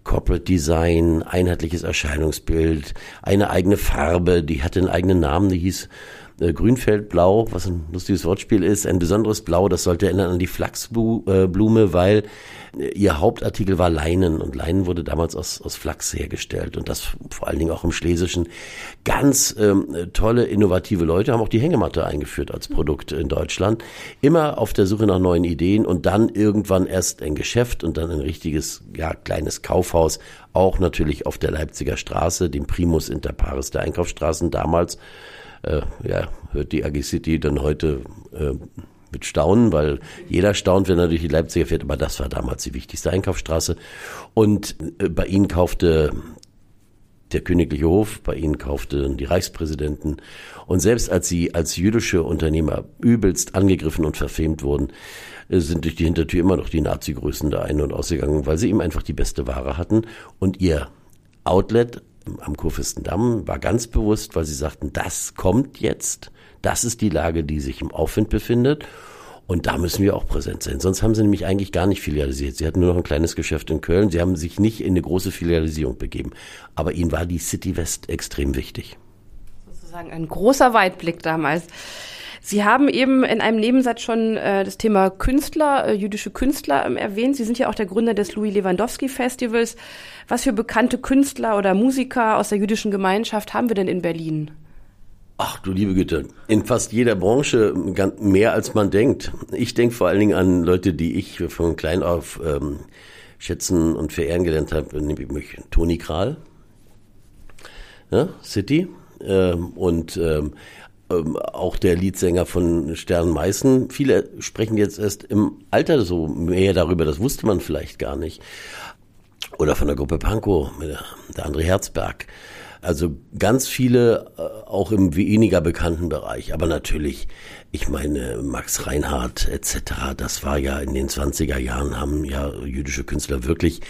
Corporate 0.03 0.43
Design, 0.43 1.23
einheitliches 1.23 1.83
Erscheinungsbild, 1.83 2.93
eine 3.23 3.49
eigene 3.49 3.77
Farbe, 3.77 4.43
die 4.43 4.61
hatte 4.61 4.79
einen 4.79 4.89
eigenen 4.89 5.19
Namen, 5.19 5.49
die 5.49 5.57
hieß 5.57 5.89
äh, 6.39 6.51
Grünfeldblau, 6.51 7.47
was 7.51 7.65
ein 7.65 7.85
lustiges 7.93 8.25
Wortspiel 8.25 8.63
ist, 8.63 8.85
ein 8.85 8.99
besonderes 8.99 9.41
Blau, 9.41 9.69
das 9.69 9.83
sollte 9.83 10.07
erinnern 10.07 10.31
an 10.31 10.39
die 10.39 10.47
Flachsblume, 10.47 11.93
weil 11.93 12.23
äh, 12.77 12.89
ihr 12.89 13.19
Hauptartikel 13.19 13.77
war 13.77 13.89
Leinen 13.89 14.41
und 14.41 14.53
Leinen 14.53 14.85
wurde 14.85 15.05
damals 15.05 15.35
aus, 15.35 15.61
aus 15.61 15.75
Flachs 15.75 16.13
hergestellt 16.13 16.75
und 16.75 16.89
das 16.89 17.07
vor 17.29 17.47
allen 17.47 17.59
Dingen 17.59 17.71
auch 17.71 17.85
im 17.85 17.93
Schlesischen. 17.93 18.49
Ganz 19.05 19.55
ähm, 19.57 20.09
tolle, 20.11 20.43
innovative 20.43 21.05
Leute 21.05 21.31
haben 21.31 21.41
auch 21.41 21.47
die 21.47 21.61
Hängematte 21.61 22.05
eingeführt 22.05 22.51
als 22.51 22.67
Produkt 22.67 23.13
in 23.13 23.29
Deutschland. 23.29 23.83
Immer 24.19 24.57
auf 24.57 24.73
der 24.73 24.87
Suche 24.87 25.05
nach 25.05 25.19
neuen 25.19 25.45
Ideen 25.45 25.85
und 25.85 26.05
dann 26.05 26.27
irgendwann 26.27 26.85
erst 26.85 27.21
ein 27.21 27.35
Geschäft 27.35 27.83
und 27.83 27.95
dann 27.95 28.11
ein 28.11 28.19
richtiges, 28.19 28.83
ja, 28.95 29.13
kleines 29.13 29.61
Kaufhaus, 29.61 30.19
auch 30.51 30.79
natürlich 30.79 31.25
auf 31.25 31.37
der 31.37 31.51
Leipziger 31.51 31.95
Straße, 31.95 32.49
dem 32.49 32.65
Primus 32.65 33.07
inter 33.07 33.31
pares 33.31 33.71
der 33.71 33.81
Einkaufsstraßen 33.81 34.51
damals 34.51 34.97
äh, 35.65 35.81
ja, 36.07 36.29
hört 36.51 36.71
die 36.71 36.85
AG 36.85 37.01
City 37.03 37.39
dann 37.39 37.61
heute 37.61 38.01
äh, 38.33 38.53
mit 39.11 39.25
Staunen, 39.25 39.71
weil 39.71 39.99
jeder 40.27 40.53
staunt, 40.53 40.87
wenn 40.87 40.99
er 40.99 41.07
durch 41.07 41.21
die 41.21 41.27
Leipziger 41.27 41.65
fährt, 41.65 41.83
aber 41.83 41.97
das 41.97 42.19
war 42.19 42.29
damals 42.29 42.63
die 42.63 42.73
wichtigste 42.73 43.11
Einkaufsstraße. 43.11 43.75
Und 44.33 44.75
äh, 44.99 45.09
bei 45.09 45.25
ihnen 45.25 45.47
kaufte 45.47 46.11
der 47.31 47.41
königliche 47.41 47.87
Hof, 47.87 48.21
bei 48.21 48.35
ihnen 48.35 48.57
kauften 48.57 49.17
die 49.17 49.25
Reichspräsidenten. 49.25 50.17
Und 50.67 50.79
selbst 50.79 51.09
als 51.09 51.27
sie 51.27 51.55
als 51.55 51.75
jüdische 51.75 52.23
Unternehmer 52.23 52.85
übelst 53.01 53.55
angegriffen 53.55 54.05
und 54.05 54.15
verfemt 54.15 54.63
wurden, 54.63 54.89
äh, 55.49 55.59
sind 55.59 55.85
durch 55.85 55.95
die 55.95 56.05
Hintertür 56.05 56.41
immer 56.41 56.57
noch 56.57 56.69
die 56.69 56.81
Nazi-Größen 56.81 57.49
da 57.49 57.63
ein- 57.63 57.81
und 57.81 57.93
ausgegangen, 57.93 58.45
weil 58.45 58.57
sie 58.57 58.69
eben 58.69 58.81
einfach 58.81 59.03
die 59.03 59.13
beste 59.13 59.47
Ware 59.47 59.77
hatten 59.77 60.03
und 60.39 60.61
ihr 60.61 60.89
Outlet 61.43 62.01
am 62.41 62.57
Kurfürstendamm 62.57 63.47
war 63.47 63.59
ganz 63.59 63.87
bewusst, 63.87 64.35
weil 64.35 64.45
sie 64.45 64.53
sagten, 64.53 64.91
das 64.93 65.35
kommt 65.35 65.79
jetzt, 65.79 66.31
das 66.61 66.83
ist 66.83 67.01
die 67.01 67.09
Lage, 67.09 67.43
die 67.43 67.59
sich 67.59 67.81
im 67.81 67.91
Aufwind 67.91 68.29
befindet. 68.29 68.85
Und 69.47 69.67
da 69.67 69.77
müssen 69.77 70.01
wir 70.01 70.15
auch 70.15 70.25
präsent 70.25 70.63
sein. 70.63 70.79
Sonst 70.79 71.03
haben 71.03 71.13
sie 71.13 71.21
nämlich 71.21 71.45
eigentlich 71.45 71.71
gar 71.71 71.85
nicht 71.85 72.01
filialisiert. 72.01 72.55
Sie 72.55 72.65
hatten 72.65 72.79
nur 72.79 72.89
noch 72.89 72.97
ein 72.97 73.03
kleines 73.03 73.35
Geschäft 73.35 73.69
in 73.69 73.79
Köln. 73.79 74.09
Sie 74.09 74.19
haben 74.19 74.35
sich 74.35 74.59
nicht 74.59 74.81
in 74.81 74.93
eine 74.93 75.03
große 75.03 75.31
Filialisierung 75.31 75.99
begeben. 75.99 76.31
Aber 76.73 76.93
ihnen 76.93 77.11
war 77.11 77.27
die 77.27 77.37
City 77.37 77.77
West 77.77 78.09
extrem 78.09 78.55
wichtig. 78.55 78.97
Sozusagen 79.71 80.11
ein 80.11 80.27
großer 80.27 80.73
Weitblick 80.73 81.21
damals. 81.21 81.67
Sie 82.41 82.63
haben 82.63 82.89
eben 82.89 83.23
in 83.23 83.41
einem 83.41 83.59
Nebensatz 83.59 84.01
schon 84.01 84.37
äh, 84.37 84.63
das 84.63 84.77
Thema 84.77 85.09
Künstler, 85.09 85.87
äh, 85.87 85.93
jüdische 85.93 86.29
Künstler 86.29 86.85
ähm, 86.85 86.95
erwähnt. 86.95 87.35
Sie 87.35 87.43
sind 87.43 87.57
ja 87.57 87.69
auch 87.69 87.75
der 87.75 87.87
Gründer 87.87 88.13
des 88.13 88.35
Louis 88.35 88.53
Lewandowski 88.53 89.09
Festivals. 89.09 89.75
Was 90.27 90.43
für 90.43 90.53
bekannte 90.53 90.97
Künstler 90.97 91.57
oder 91.57 91.73
Musiker 91.73 92.37
aus 92.37 92.49
der 92.49 92.57
jüdischen 92.57 92.91
Gemeinschaft 92.91 93.53
haben 93.53 93.69
wir 93.69 93.75
denn 93.75 93.87
in 93.87 94.01
Berlin? 94.01 94.51
Ach 95.37 95.59
du 95.59 95.71
liebe 95.71 95.93
Güte, 95.93 96.27
in 96.47 96.65
fast 96.65 96.93
jeder 96.93 97.15
Branche 97.15 97.73
mehr 98.19 98.53
als 98.53 98.73
man 98.73 98.89
denkt. 98.89 99.31
Ich 99.51 99.73
denke 99.73 99.93
vor 99.93 100.07
allen 100.07 100.19
Dingen 100.19 100.35
an 100.35 100.63
Leute, 100.63 100.93
die 100.93 101.15
ich 101.15 101.43
von 101.49 101.75
klein 101.75 102.03
auf 102.03 102.39
ähm, 102.43 102.79
schätzen 103.37 103.95
und 103.95 104.13
verehren 104.13 104.45
gelernt 104.45 104.71
habe, 104.71 105.01
nämlich 105.01 105.57
Toni 105.71 105.97
Kral, 105.97 106.37
ja, 108.11 108.29
City 108.41 108.87
ähm, 109.21 109.71
und 109.71 110.15
ähm, 110.15 110.53
ähm, 111.09 111.37
auch 111.37 111.77
der 111.77 111.95
Leadsänger 111.95 112.45
von 112.45 112.95
Stern 112.95 113.29
Meißen. 113.29 113.91
Viele 113.91 114.29
sprechen 114.39 114.77
jetzt 114.77 114.97
erst 114.97 115.23
im 115.25 115.59
Alter 115.69 116.01
so 116.01 116.27
mehr 116.27 116.73
darüber, 116.73 117.05
das 117.05 117.19
wusste 117.19 117.45
man 117.45 117.59
vielleicht 117.59 117.99
gar 117.99 118.15
nicht. 118.15 118.41
Oder 119.57 119.75
von 119.75 119.87
der 119.87 119.95
Gruppe 119.95 120.17
Pankow, 120.17 120.71
der 120.79 121.45
André 121.45 121.63
Herzberg. 121.63 122.27
Also 122.81 123.17
ganz 123.37 123.67
viele 123.67 124.31
äh, 124.37 124.41
auch 124.67 124.91
im 124.91 125.15
weniger 125.15 125.59
bekannten 125.59 126.07
Bereich. 126.07 126.53
Aber 126.53 126.67
natürlich, 126.67 127.27
ich 127.71 127.89
meine, 127.89 128.37
Max 128.43 128.85
Reinhardt 128.85 129.47
etc., 129.47 130.13
das 130.15 130.43
war 130.43 130.59
ja 130.59 130.77
in 130.77 130.93
den 130.93 131.09
20er 131.09 131.57
Jahren, 131.57 131.99
haben 131.99 132.23
ja 132.25 132.53
jüdische 132.63 133.03
Künstler 133.03 133.43
wirklich 133.43 133.81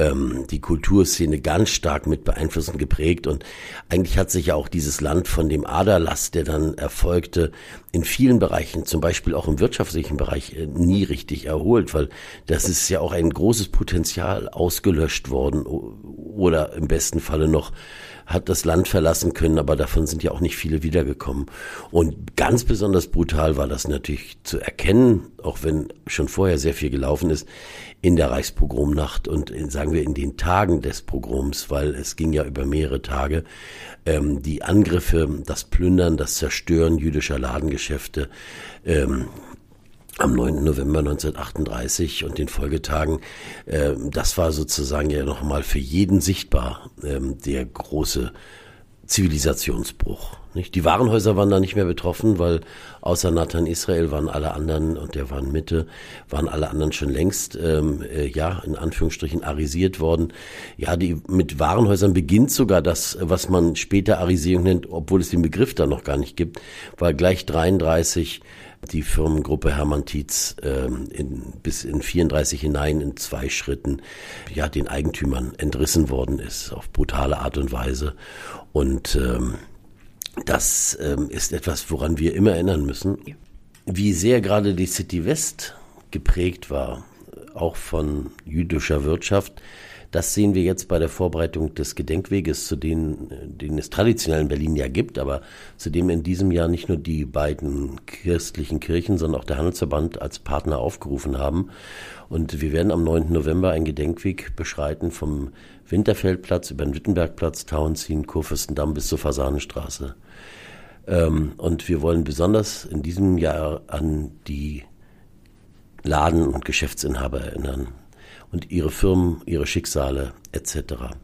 ähm, 0.00 0.46
die 0.50 0.60
Kulturszene 0.60 1.40
ganz 1.40 1.68
stark 1.70 2.06
mit 2.06 2.24
beeinflussen 2.24 2.78
geprägt. 2.78 3.26
Und 3.26 3.44
eigentlich 3.88 4.18
hat 4.18 4.30
sich 4.30 4.46
ja 4.46 4.54
auch 4.54 4.68
dieses 4.68 5.00
Land 5.00 5.28
von 5.28 5.48
dem 5.48 5.66
Aderlass, 5.66 6.30
der 6.30 6.44
dann 6.44 6.74
erfolgte, 6.74 7.52
in 7.92 8.04
vielen 8.04 8.38
Bereichen, 8.38 8.86
zum 8.86 9.00
Beispiel 9.00 9.34
auch 9.34 9.48
im 9.48 9.60
wirtschaftlichen 9.60 10.16
Bereich, 10.16 10.56
äh, 10.56 10.66
nie 10.66 11.04
richtig 11.04 11.46
erholt, 11.46 11.92
weil 11.92 12.08
das 12.46 12.68
ist 12.68 12.88
ja 12.88 13.00
auch 13.00 13.12
ein 13.12 13.30
großes 13.30 13.68
Potenzial 13.68 14.48
ausgelöscht 14.48 15.30
worden 15.30 15.66
oder 15.66 16.72
im 16.74 16.88
besten 16.88 17.20
Falle 17.20 17.48
noch 17.48 17.72
hat 18.30 18.48
das 18.48 18.64
Land 18.64 18.86
verlassen 18.86 19.34
können, 19.34 19.58
aber 19.58 19.74
davon 19.74 20.06
sind 20.06 20.22
ja 20.22 20.30
auch 20.30 20.40
nicht 20.40 20.56
viele 20.56 20.84
wiedergekommen. 20.84 21.46
Und 21.90 22.36
ganz 22.36 22.62
besonders 22.62 23.08
brutal 23.08 23.56
war 23.56 23.66
das 23.66 23.88
natürlich 23.88 24.38
zu 24.44 24.60
erkennen, 24.60 25.32
auch 25.42 25.58
wenn 25.62 25.92
schon 26.06 26.28
vorher 26.28 26.56
sehr 26.56 26.72
viel 26.72 26.90
gelaufen 26.90 27.28
ist, 27.28 27.48
in 28.02 28.14
der 28.14 28.30
Reichspogromnacht 28.30 29.26
und 29.26 29.50
in, 29.50 29.68
sagen 29.68 29.92
wir 29.92 30.04
in 30.04 30.14
den 30.14 30.36
Tagen 30.36 30.80
des 30.80 31.02
Pogroms, 31.02 31.70
weil 31.70 31.92
es 31.96 32.14
ging 32.14 32.32
ja 32.32 32.44
über 32.44 32.64
mehrere 32.64 33.02
Tage, 33.02 33.42
ähm, 34.06 34.42
die 34.42 34.62
Angriffe, 34.62 35.28
das 35.44 35.64
Plündern, 35.64 36.16
das 36.16 36.36
Zerstören 36.36 36.98
jüdischer 36.98 37.38
Ladengeschäfte, 37.38 38.30
ähm, 38.86 39.26
am 40.20 40.34
9. 40.34 40.62
November 40.62 40.98
1938 41.00 42.24
und 42.24 42.38
den 42.38 42.48
Folgetagen, 42.48 43.20
äh, 43.66 43.94
das 44.10 44.36
war 44.36 44.52
sozusagen 44.52 45.10
ja 45.10 45.24
nochmal 45.24 45.62
für 45.62 45.78
jeden 45.78 46.20
sichtbar, 46.20 46.90
äh, 47.02 47.18
der 47.20 47.64
große 47.64 48.32
Zivilisationsbruch. 49.06 50.39
Nicht? 50.54 50.74
Die 50.74 50.84
Warenhäuser 50.84 51.36
waren 51.36 51.50
da 51.50 51.60
nicht 51.60 51.76
mehr 51.76 51.84
betroffen, 51.84 52.38
weil 52.38 52.60
außer 53.02 53.30
Nathan 53.30 53.66
Israel 53.66 54.10
waren 54.10 54.28
alle 54.28 54.52
anderen, 54.52 54.96
und 54.96 55.14
der 55.14 55.30
war 55.30 55.38
in 55.38 55.52
Mitte, 55.52 55.86
waren 56.28 56.48
alle 56.48 56.70
anderen 56.70 56.92
schon 56.92 57.10
längst, 57.10 57.56
ähm, 57.56 58.02
äh, 58.02 58.26
ja, 58.26 58.60
in 58.66 58.74
Anführungsstrichen 58.74 59.44
arisiert 59.44 60.00
worden. 60.00 60.32
Ja, 60.76 60.96
die, 60.96 61.22
mit 61.28 61.60
Warenhäusern 61.60 62.14
beginnt 62.14 62.50
sogar 62.50 62.82
das, 62.82 63.16
was 63.20 63.48
man 63.48 63.76
später 63.76 64.18
Arisierung 64.18 64.64
nennt, 64.64 64.90
obwohl 64.90 65.20
es 65.20 65.30
den 65.30 65.42
Begriff 65.42 65.74
da 65.74 65.86
noch 65.86 66.02
gar 66.02 66.16
nicht 66.16 66.36
gibt, 66.36 66.60
weil 66.98 67.14
gleich 67.14 67.46
33 67.46 68.40
die 68.92 69.02
Firmengruppe 69.02 69.76
Hermann 69.76 70.06
Tietz 70.06 70.56
ähm, 70.62 71.08
in, 71.12 71.52
bis 71.62 71.84
in 71.84 72.00
34 72.00 72.60
hinein 72.60 73.00
in 73.00 73.16
zwei 73.16 73.48
Schritten 73.50 74.00
ja 74.54 74.68
den 74.68 74.88
Eigentümern 74.88 75.52
entrissen 75.58 76.08
worden 76.08 76.38
ist 76.38 76.72
auf 76.72 76.90
brutale 76.90 77.38
Art 77.38 77.58
und 77.58 77.72
Weise 77.72 78.14
und 78.72 79.16
ähm, 79.16 79.54
das 80.46 80.96
ähm, 81.00 81.28
ist 81.30 81.52
etwas, 81.52 81.90
woran 81.90 82.18
wir 82.18 82.34
immer 82.34 82.52
erinnern 82.52 82.84
müssen, 82.84 83.18
wie 83.86 84.12
sehr 84.12 84.40
gerade 84.40 84.74
die 84.74 84.86
City 84.86 85.24
West 85.24 85.74
geprägt 86.10 86.70
war, 86.70 87.04
auch 87.54 87.76
von 87.76 88.30
jüdischer 88.44 89.04
Wirtschaft. 89.04 89.60
Das 90.10 90.34
sehen 90.34 90.54
wir 90.54 90.62
jetzt 90.62 90.88
bei 90.88 90.98
der 90.98 91.08
Vorbereitung 91.08 91.74
des 91.74 91.94
Gedenkweges, 91.94 92.66
zu 92.66 92.74
denen, 92.74 93.56
den 93.58 93.78
es 93.78 93.90
traditionell 93.90 94.40
in 94.40 94.48
Berlin 94.48 94.74
ja 94.74 94.88
gibt, 94.88 95.20
aber 95.20 95.40
zu 95.76 95.88
dem 95.88 96.10
in 96.10 96.24
diesem 96.24 96.50
Jahr 96.50 96.66
nicht 96.66 96.88
nur 96.88 96.98
die 96.98 97.24
beiden 97.24 98.04
christlichen 98.06 98.80
Kirchen, 98.80 99.18
sondern 99.18 99.40
auch 99.40 99.44
der 99.44 99.58
Handelsverband 99.58 100.20
als 100.20 100.40
Partner 100.40 100.78
aufgerufen 100.78 101.38
haben. 101.38 101.70
Und 102.28 102.60
wir 102.60 102.72
werden 102.72 102.90
am 102.90 103.04
9. 103.04 103.32
November 103.32 103.70
einen 103.70 103.84
Gedenkweg 103.84 104.56
beschreiten 104.56 105.12
vom 105.12 105.52
Winterfeldplatz 105.88 106.72
über 106.72 106.84
den 106.84 106.94
Wittenbergplatz, 106.94 107.66
Tauenziehen, 107.66 108.26
Kurfürstendamm 108.26 108.94
bis 108.94 109.06
zur 109.06 109.18
Fasanenstraße. 109.18 110.16
Ähm, 111.06 111.52
und 111.56 111.88
wir 111.88 112.02
wollen 112.02 112.24
besonders 112.24 112.84
in 112.84 113.02
diesem 113.02 113.38
Jahr 113.38 113.82
an 113.86 114.32
die 114.48 114.82
Laden- 116.02 116.48
und 116.48 116.64
Geschäftsinhaber 116.64 117.40
erinnern, 117.40 117.88
und 118.52 118.70
ihre 118.70 118.90
Firmen, 118.90 119.42
ihre 119.46 119.66
Schicksale 119.66 120.32
etc. 120.52 121.14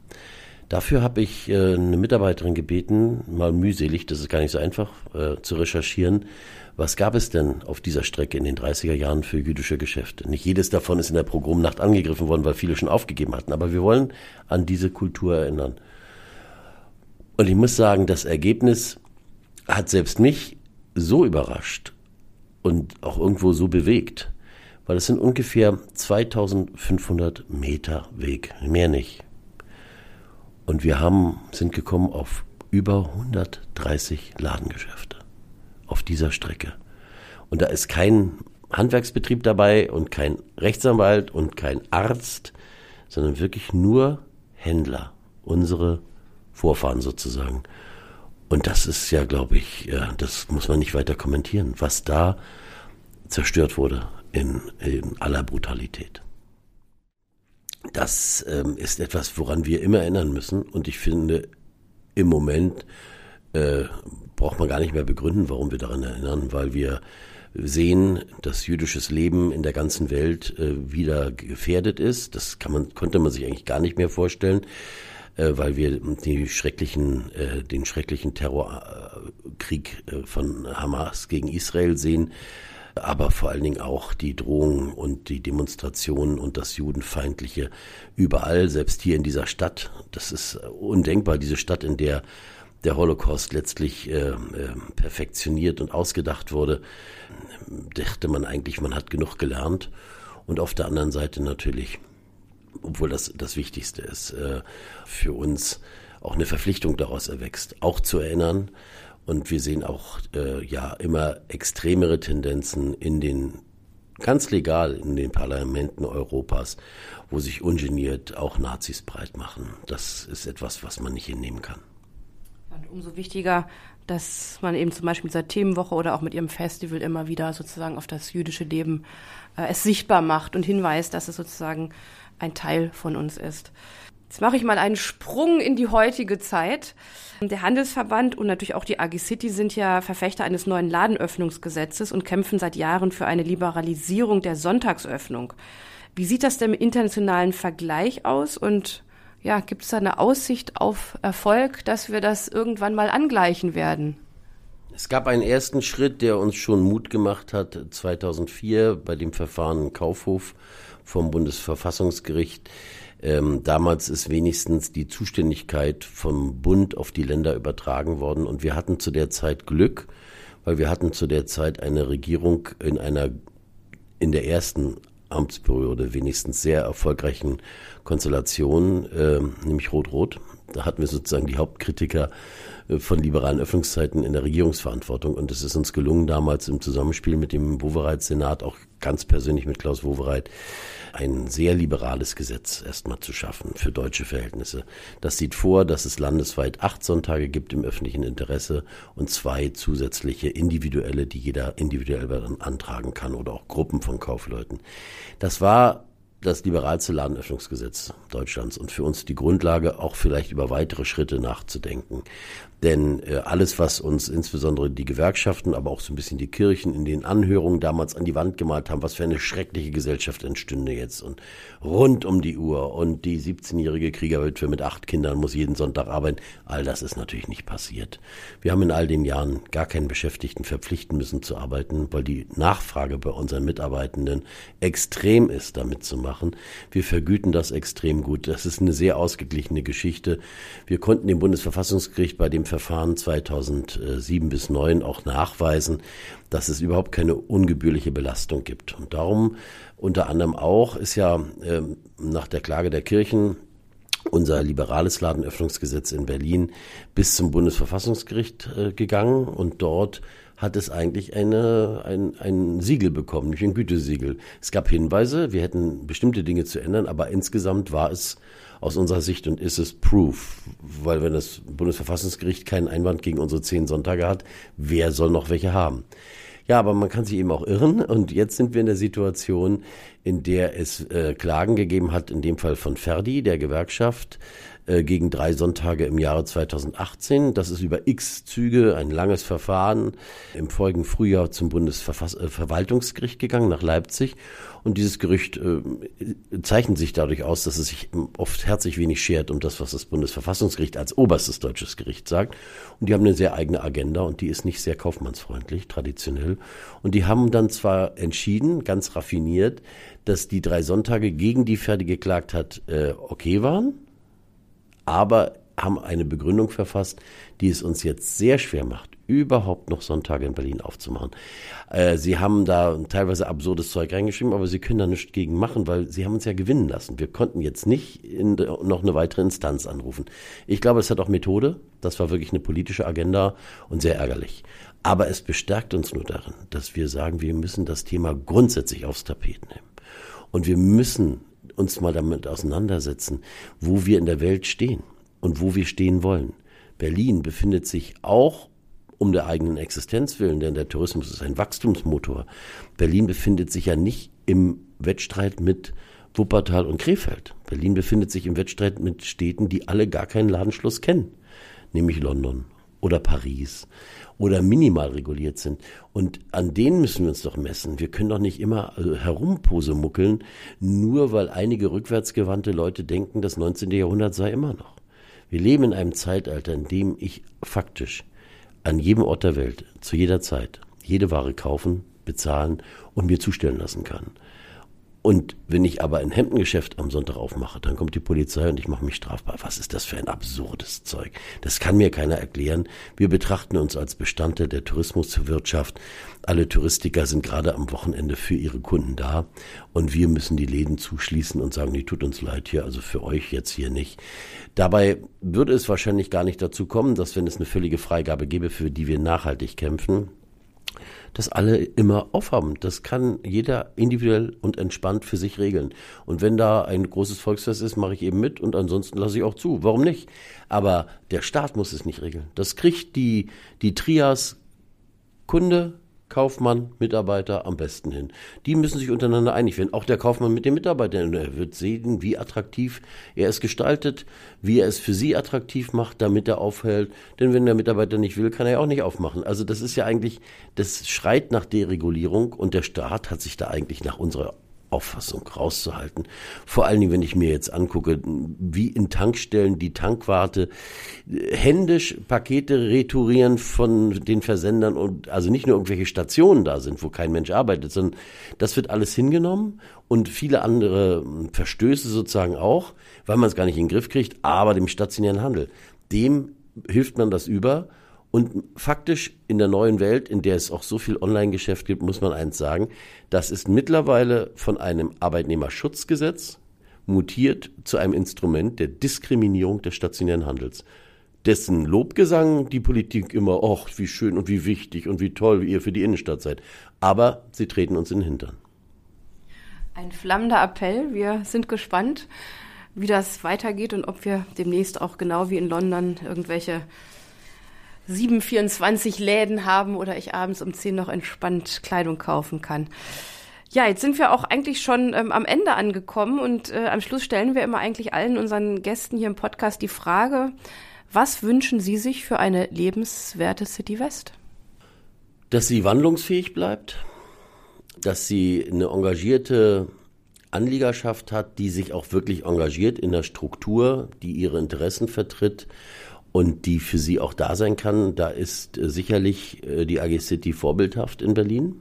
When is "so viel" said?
470.82-471.16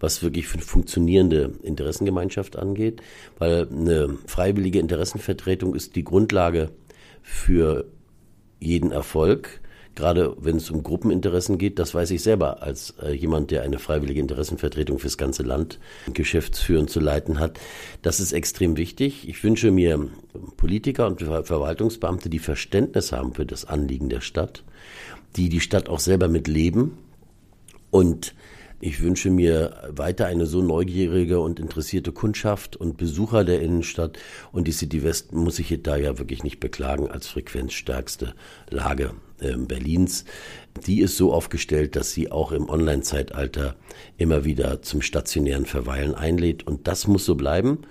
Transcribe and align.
was 0.00 0.24
wirklich 0.24 0.48
für 0.48 0.54
eine 0.54 0.64
funktionierende 0.64 1.52
Interessengemeinschaft 1.62 2.56
angeht, 2.56 3.00
weil 3.38 3.68
eine 3.70 4.18
freiwillige 4.26 4.80
Interessenvertretung 4.80 5.76
ist 5.76 5.94
die 5.94 6.02
Grundlage 6.02 6.70
für 7.22 7.84
jeden 8.58 8.90
Erfolg 8.90 9.59
gerade 9.94 10.36
wenn 10.38 10.56
es 10.56 10.70
um 10.70 10.82
Gruppeninteressen 10.82 11.58
geht, 11.58 11.78
das 11.78 11.94
weiß 11.94 12.10
ich 12.12 12.22
selber 12.22 12.62
als 12.62 12.94
äh, 13.02 13.12
jemand, 13.12 13.50
der 13.50 13.62
eine 13.62 13.78
freiwillige 13.78 14.20
Interessenvertretung 14.20 14.98
fürs 14.98 15.18
ganze 15.18 15.42
Land 15.42 15.78
geschäftsführend 16.12 16.90
zu 16.90 17.00
leiten 17.00 17.38
hat. 17.38 17.58
Das 18.02 18.20
ist 18.20 18.32
extrem 18.32 18.76
wichtig. 18.76 19.28
Ich 19.28 19.42
wünsche 19.42 19.70
mir 19.70 20.08
Politiker 20.56 21.06
und 21.06 21.20
Verwaltungsbeamte, 21.20 22.30
die 22.30 22.38
Verständnis 22.38 23.12
haben 23.12 23.34
für 23.34 23.46
das 23.46 23.64
Anliegen 23.64 24.08
der 24.08 24.20
Stadt, 24.20 24.64
die 25.36 25.48
die 25.48 25.60
Stadt 25.60 25.88
auch 25.88 26.00
selber 26.00 26.28
mitleben 26.28 26.98
und 27.90 28.34
ich 28.80 29.02
wünsche 29.02 29.30
mir 29.30 29.90
weiter 29.90 30.26
eine 30.26 30.46
so 30.46 30.62
neugierige 30.62 31.40
und 31.40 31.60
interessierte 31.60 32.12
Kundschaft 32.12 32.76
und 32.76 32.96
Besucher 32.96 33.44
der 33.44 33.60
Innenstadt. 33.60 34.18
Und 34.52 34.66
die 34.66 34.72
City 34.72 35.04
West 35.04 35.32
muss 35.32 35.56
sich 35.56 35.78
da 35.82 35.96
ja 35.96 36.18
wirklich 36.18 36.44
nicht 36.44 36.60
beklagen 36.60 37.10
als 37.10 37.26
frequenzstärkste 37.26 38.34
Lage 38.70 39.12
äh, 39.40 39.54
Berlins. 39.56 40.24
Die 40.86 41.00
ist 41.00 41.18
so 41.18 41.32
aufgestellt, 41.34 41.94
dass 41.94 42.12
sie 42.12 42.32
auch 42.32 42.52
im 42.52 42.70
Online-Zeitalter 42.70 43.76
immer 44.16 44.46
wieder 44.46 44.80
zum 44.80 45.02
stationären 45.02 45.66
Verweilen 45.66 46.14
einlädt. 46.14 46.66
Und 46.66 46.88
das 46.88 47.06
muss 47.06 47.26
so 47.26 47.34
bleiben. 47.34 47.82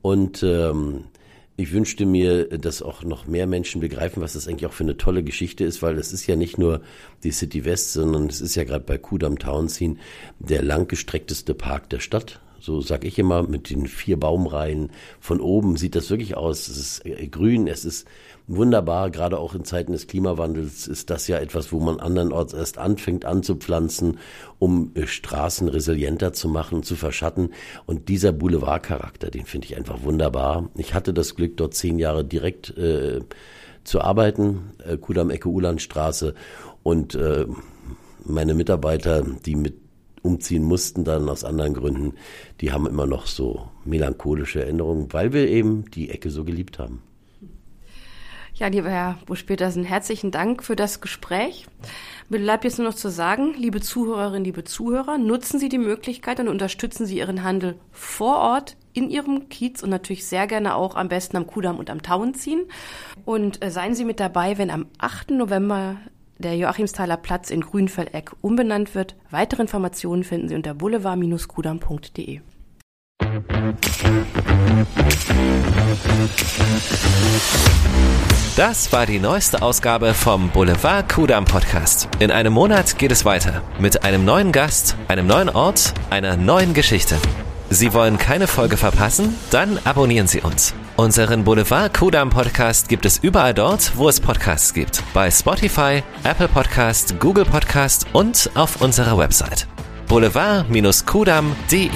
Und 0.00 0.42
ähm, 0.42 1.04
ich 1.60 1.72
wünschte 1.72 2.06
mir, 2.06 2.46
dass 2.46 2.80
auch 2.80 3.02
noch 3.04 3.26
mehr 3.26 3.46
Menschen 3.46 3.82
begreifen, 3.82 4.22
was 4.22 4.32
das 4.32 4.48
eigentlich 4.48 4.64
auch 4.64 4.72
für 4.72 4.84
eine 4.84 4.96
tolle 4.96 5.22
Geschichte 5.22 5.64
ist, 5.64 5.82
weil 5.82 5.98
es 5.98 6.10
ist 6.12 6.26
ja 6.26 6.34
nicht 6.34 6.56
nur 6.56 6.80
die 7.22 7.32
City 7.32 7.66
West, 7.66 7.92
sondern 7.92 8.28
es 8.28 8.40
ist 8.40 8.54
ja 8.54 8.64
gerade 8.64 8.84
bei 8.84 8.96
Kudam 8.96 9.38
Townsien 9.38 9.98
der 10.38 10.62
langgestreckteste 10.62 11.52
Park 11.52 11.90
der 11.90 12.00
Stadt. 12.00 12.40
So 12.60 12.80
sag 12.80 13.04
ich 13.04 13.18
immer, 13.18 13.42
mit 13.42 13.70
den 13.70 13.86
vier 13.86 14.18
Baumreihen. 14.18 14.90
Von 15.18 15.40
oben 15.40 15.76
sieht 15.76 15.94
das 15.94 16.10
wirklich 16.10 16.36
aus. 16.36 16.68
Es 16.68 16.76
ist 16.76 17.06
äh, 17.06 17.26
grün, 17.26 17.66
es 17.66 17.84
ist 17.84 18.06
wunderbar, 18.46 19.10
gerade 19.10 19.38
auch 19.38 19.54
in 19.54 19.64
Zeiten 19.64 19.92
des 19.92 20.06
Klimawandels 20.06 20.88
ist 20.88 21.10
das 21.10 21.28
ja 21.28 21.38
etwas, 21.38 21.72
wo 21.72 21.80
man 21.80 22.00
andernorts 22.00 22.52
erst 22.52 22.78
anfängt 22.78 23.24
anzupflanzen, 23.24 24.18
um 24.58 24.90
äh, 24.94 25.06
Straßen 25.06 25.68
resilienter 25.68 26.32
zu 26.32 26.48
machen, 26.48 26.82
zu 26.82 26.96
verschatten. 26.96 27.50
Und 27.86 28.08
dieser 28.08 28.32
Boulevardcharakter, 28.32 29.30
den 29.30 29.46
finde 29.46 29.66
ich 29.66 29.76
einfach 29.76 30.02
wunderbar. 30.02 30.68
Ich 30.76 30.94
hatte 30.94 31.14
das 31.14 31.36
Glück, 31.36 31.56
dort 31.56 31.74
zehn 31.74 31.98
Jahre 31.98 32.24
direkt 32.24 32.76
äh, 32.76 33.20
zu 33.84 34.00
arbeiten, 34.00 34.72
äh, 34.84 34.96
Kudam 34.96 35.30
Ecke 35.30 35.48
Ulandstraße 35.48 36.34
und 36.82 37.14
äh, 37.14 37.46
meine 38.24 38.54
Mitarbeiter, 38.54 39.24
die 39.46 39.56
mit 39.56 39.89
umziehen 40.22 40.64
mussten 40.64 41.04
dann 41.04 41.28
aus 41.28 41.44
anderen 41.44 41.74
Gründen, 41.74 42.14
die 42.60 42.72
haben 42.72 42.86
immer 42.86 43.06
noch 43.06 43.26
so 43.26 43.68
melancholische 43.84 44.62
Erinnerungen, 44.62 45.12
weil 45.12 45.32
wir 45.32 45.48
eben 45.48 45.90
die 45.90 46.10
Ecke 46.10 46.30
so 46.30 46.44
geliebt 46.44 46.78
haben. 46.78 47.02
Ja, 48.60 48.66
lieber 48.66 48.90
Herr 48.90 49.18
Busch-Petersen, 49.24 49.84
herzlichen 49.84 50.30
Dank 50.30 50.62
für 50.62 50.76
das 50.76 51.00
Gespräch. 51.00 51.66
Mir 52.28 52.40
bleibt 52.40 52.64
jetzt 52.64 52.78
nur 52.78 52.88
noch 52.88 52.94
zu 52.94 53.08
sagen, 53.08 53.54
liebe 53.56 53.80
Zuhörerinnen, 53.80 54.44
liebe 54.44 54.64
Zuhörer, 54.64 55.16
nutzen 55.16 55.58
Sie 55.58 55.70
die 55.70 55.78
Möglichkeit 55.78 56.40
und 56.40 56.48
unterstützen 56.48 57.06
Sie 57.06 57.16
Ihren 57.16 57.42
Handel 57.42 57.76
vor 57.90 58.36
Ort 58.36 58.76
in 58.92 59.08
Ihrem 59.08 59.48
Kiez 59.48 59.82
und 59.82 59.88
natürlich 59.88 60.26
sehr 60.26 60.46
gerne 60.46 60.74
auch 60.74 60.94
am 60.94 61.08
besten 61.08 61.38
am 61.38 61.46
Kudamm 61.46 61.78
und 61.78 61.88
am 61.88 62.02
Tauenziehen. 62.02 62.66
Und 63.24 63.64
äh, 63.64 63.70
seien 63.70 63.94
Sie 63.94 64.04
mit 64.04 64.20
dabei, 64.20 64.58
wenn 64.58 64.70
am 64.70 64.88
8. 64.98 65.30
November 65.30 65.96
der 66.40 66.56
Joachimsthaler 66.56 67.16
Platz 67.16 67.50
in 67.50 67.60
Grünfelleck 67.60 68.32
umbenannt 68.40 68.94
wird. 68.94 69.14
Weitere 69.30 69.62
Informationen 69.62 70.24
finden 70.24 70.48
Sie 70.48 70.54
unter 70.54 70.74
boulevard-kudam.de. 70.74 72.40
Das 78.56 78.92
war 78.92 79.06
die 79.06 79.18
neueste 79.18 79.62
Ausgabe 79.62 80.12
vom 80.12 80.50
Boulevard 80.50 81.08
Kudam 81.08 81.44
Podcast. 81.44 82.08
In 82.18 82.30
einem 82.30 82.52
Monat 82.52 82.98
geht 82.98 83.12
es 83.12 83.24
weiter 83.24 83.62
mit 83.78 84.04
einem 84.04 84.24
neuen 84.24 84.52
Gast, 84.52 84.96
einem 85.08 85.26
neuen 85.26 85.48
Ort, 85.48 85.94
einer 86.10 86.36
neuen 86.36 86.74
Geschichte. 86.74 87.16
Sie 87.72 87.94
wollen 87.94 88.18
keine 88.18 88.48
Folge 88.48 88.76
verpassen? 88.76 89.34
Dann 89.50 89.78
abonnieren 89.84 90.26
Sie 90.26 90.40
uns. 90.40 90.74
Unseren 90.96 91.44
Boulevard 91.44 91.94
Kudam 91.96 92.28
Podcast 92.28 92.88
gibt 92.88 93.06
es 93.06 93.18
überall 93.18 93.54
dort, 93.54 93.96
wo 93.96 94.08
es 94.08 94.20
Podcasts 94.20 94.74
gibt. 94.74 95.04
Bei 95.14 95.30
Spotify, 95.30 96.02
Apple 96.24 96.48
Podcast, 96.48 97.20
Google 97.20 97.44
Podcast 97.44 98.06
und 98.12 98.50
auf 98.54 98.82
unserer 98.82 99.16
Website. 99.16 99.68
boulevard-kudam.de 100.08 101.88